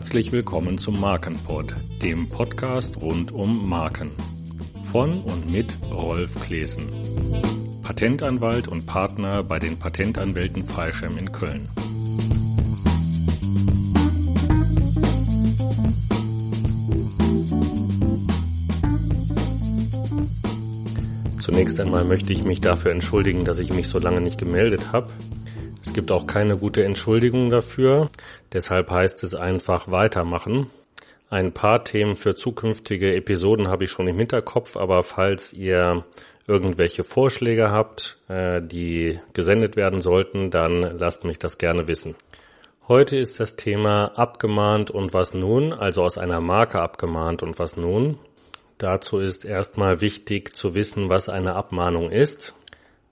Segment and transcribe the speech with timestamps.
[0.00, 4.10] Herzlich willkommen zum Markenpod, dem Podcast rund um Marken.
[4.90, 6.88] Von und mit Rolf Klesen,
[7.82, 11.68] Patentanwalt und Partner bei den Patentanwälten Freischem in Köln.
[21.42, 25.10] Zunächst einmal möchte ich mich dafür entschuldigen, dass ich mich so lange nicht gemeldet habe.
[26.00, 28.08] Gibt auch keine gute Entschuldigung dafür.
[28.54, 30.70] Deshalb heißt es einfach weitermachen.
[31.28, 36.06] Ein paar Themen für zukünftige Episoden habe ich schon im Hinterkopf, aber falls ihr
[36.46, 42.14] irgendwelche Vorschläge habt, äh, die gesendet werden sollten, dann lasst mich das gerne wissen.
[42.88, 47.76] Heute ist das Thema abgemahnt und was nun, also aus einer Marke abgemahnt und was
[47.76, 48.18] nun.
[48.78, 52.54] Dazu ist erstmal wichtig zu wissen, was eine Abmahnung ist.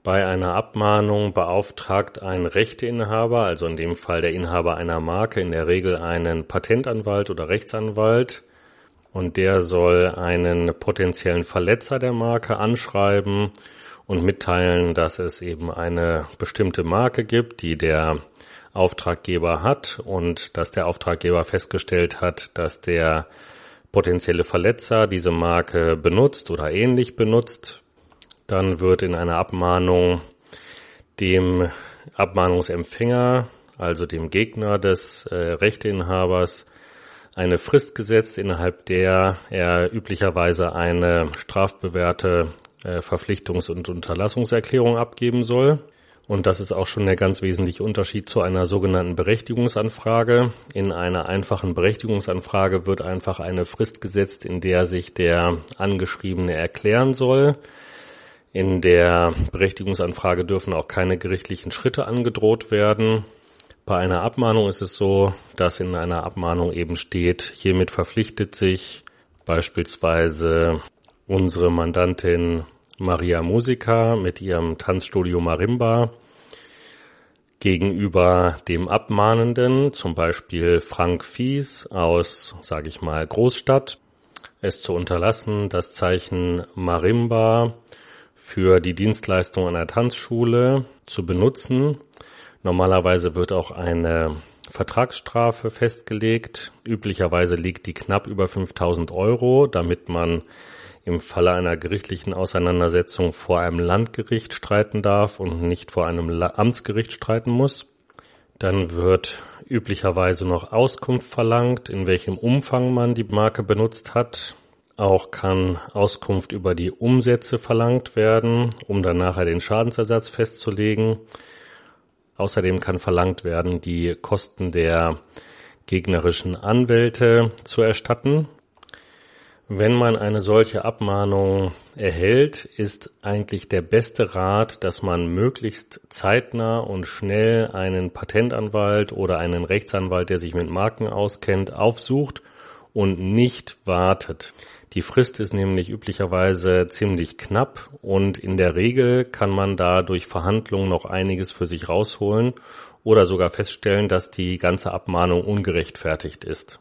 [0.08, 5.50] Bei einer Abmahnung beauftragt ein Rechteinhaber, also in dem Fall der Inhaber einer Marke, in
[5.50, 8.42] der Regel einen Patentanwalt oder Rechtsanwalt,
[9.12, 13.50] und der soll einen potenziellen Verletzer der Marke anschreiben
[14.06, 18.20] und mitteilen, dass es eben eine bestimmte Marke gibt, die der
[18.72, 23.26] Auftraggeber hat und dass der Auftraggeber festgestellt hat, dass der
[23.92, 27.82] potenzielle Verletzer diese Marke benutzt oder ähnlich benutzt
[28.48, 30.22] dann wird in einer Abmahnung
[31.20, 31.68] dem
[32.14, 33.46] Abmahnungsempfänger,
[33.76, 36.66] also dem Gegner des äh, Rechteinhabers,
[37.36, 42.48] eine Frist gesetzt, innerhalb der er üblicherweise eine strafbewährte
[42.84, 45.78] äh, Verpflichtungs- und Unterlassungserklärung abgeben soll.
[46.26, 50.50] Und das ist auch schon der ganz wesentliche Unterschied zu einer sogenannten Berechtigungsanfrage.
[50.74, 57.14] In einer einfachen Berechtigungsanfrage wird einfach eine Frist gesetzt, in der sich der Angeschriebene erklären
[57.14, 57.56] soll.
[58.52, 63.24] In der Berechtigungsanfrage dürfen auch keine gerichtlichen Schritte angedroht werden.
[63.84, 69.04] Bei einer Abmahnung ist es so, dass in einer Abmahnung eben steht, hiermit verpflichtet sich
[69.44, 70.80] beispielsweise
[71.26, 72.64] unsere Mandantin
[72.98, 76.10] Maria Musica mit ihrem Tanzstudio Marimba
[77.60, 83.98] gegenüber dem Abmahnenden, zum Beispiel Frank Fies aus, sage ich mal, Großstadt,
[84.60, 87.74] es zu unterlassen, das Zeichen Marimba
[88.48, 91.98] für die Dienstleistung einer Tanzschule zu benutzen.
[92.62, 94.36] Normalerweise wird auch eine
[94.70, 96.72] Vertragsstrafe festgelegt.
[96.82, 100.40] Üblicherweise liegt die knapp über 5000 Euro, damit man
[101.04, 107.12] im Falle einer gerichtlichen Auseinandersetzung vor einem Landgericht streiten darf und nicht vor einem Amtsgericht
[107.12, 107.84] streiten muss.
[108.58, 114.54] Dann wird üblicherweise noch Auskunft verlangt, in welchem Umfang man die Marke benutzt hat.
[114.98, 121.18] Auch kann Auskunft über die Umsätze verlangt werden, um dann nachher den Schadensersatz festzulegen.
[122.36, 125.20] Außerdem kann verlangt werden, die Kosten der
[125.86, 128.48] gegnerischen Anwälte zu erstatten.
[129.68, 136.80] Wenn man eine solche Abmahnung erhält, ist eigentlich der beste Rat, dass man möglichst zeitnah
[136.80, 142.42] und schnell einen Patentanwalt oder einen Rechtsanwalt, der sich mit Marken auskennt, aufsucht
[142.98, 144.54] und nicht wartet.
[144.92, 150.26] Die Frist ist nämlich üblicherweise ziemlich knapp und in der Regel kann man da durch
[150.26, 152.54] Verhandlungen noch einiges für sich rausholen
[153.04, 156.80] oder sogar feststellen, dass die ganze Abmahnung ungerechtfertigt ist.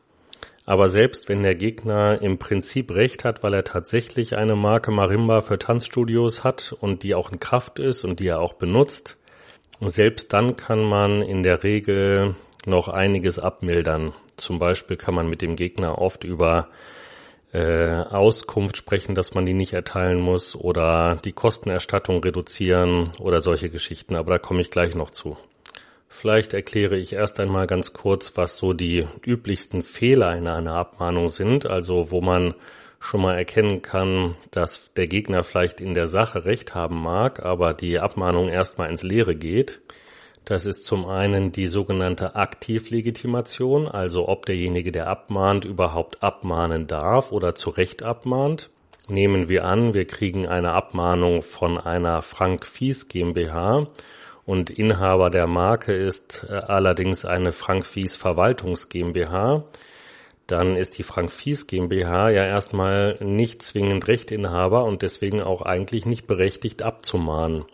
[0.65, 5.41] Aber selbst wenn der Gegner im Prinzip recht hat, weil er tatsächlich eine Marke Marimba
[5.41, 9.19] für Tanzstudios hat und die auch in Kraft ist und die er auch benutzt,
[9.81, 12.35] selbst dann kann man in der Regel
[12.65, 14.15] noch einiges abmildern.
[14.37, 16.69] Zum Beispiel kann man mit dem Gegner oft über
[17.53, 23.69] äh, Auskunft sprechen, dass man die nicht erteilen muss oder die Kostenerstattung reduzieren oder solche
[23.69, 24.15] Geschichten.
[24.15, 25.37] Aber da komme ich gleich noch zu.
[26.07, 31.29] Vielleicht erkläre ich erst einmal ganz kurz, was so die üblichsten Fehler in einer Abmahnung
[31.29, 32.55] sind, also wo man
[32.99, 37.73] schon mal erkennen kann, dass der Gegner vielleicht in der Sache recht haben mag, aber
[37.73, 39.81] die Abmahnung erstmal ins Leere geht.
[40.47, 47.33] Das ist zum einen die sogenannte Aktivlegitimation, also ob derjenige, der abmahnt, überhaupt abmahnen darf
[47.33, 48.69] oder zu Recht abmahnt.
[49.09, 53.87] Nehmen wir an, wir kriegen eine Abmahnung von einer Frank Fies GmbH
[54.45, 59.65] und Inhaber der Marke ist äh, allerdings eine Frank Fies Verwaltungs GmbH.
[60.47, 66.05] Dann ist die Frank Fies GmbH ja erstmal nicht zwingend Rechtinhaber und deswegen auch eigentlich
[66.05, 67.65] nicht berechtigt abzumahnen.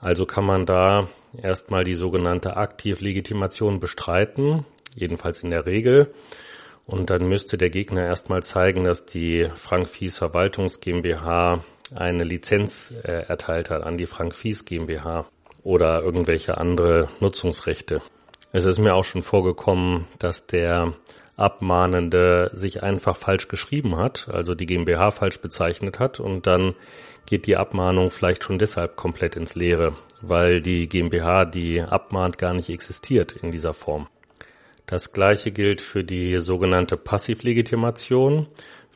[0.00, 6.12] Also kann man da erstmal die sogenannte Aktivlegitimation bestreiten, jedenfalls in der Regel.
[6.86, 12.92] Und dann müsste der Gegner erstmal zeigen, dass die Frank Fies Verwaltungs GmbH eine Lizenz
[13.04, 15.26] äh, erteilt hat an die Frank Fies GmbH
[15.62, 18.02] oder irgendwelche andere Nutzungsrechte.
[18.52, 20.94] Es ist mir auch schon vorgekommen, dass der
[21.36, 26.74] Abmahnende sich einfach falsch geschrieben hat, also die GmbH falsch bezeichnet hat und dann
[27.26, 32.52] geht die Abmahnung vielleicht schon deshalb komplett ins Leere, weil die GmbH, die abmahnt, gar
[32.52, 34.08] nicht existiert in dieser Form.
[34.84, 38.48] Das gleiche gilt für die sogenannte Passivlegitimation.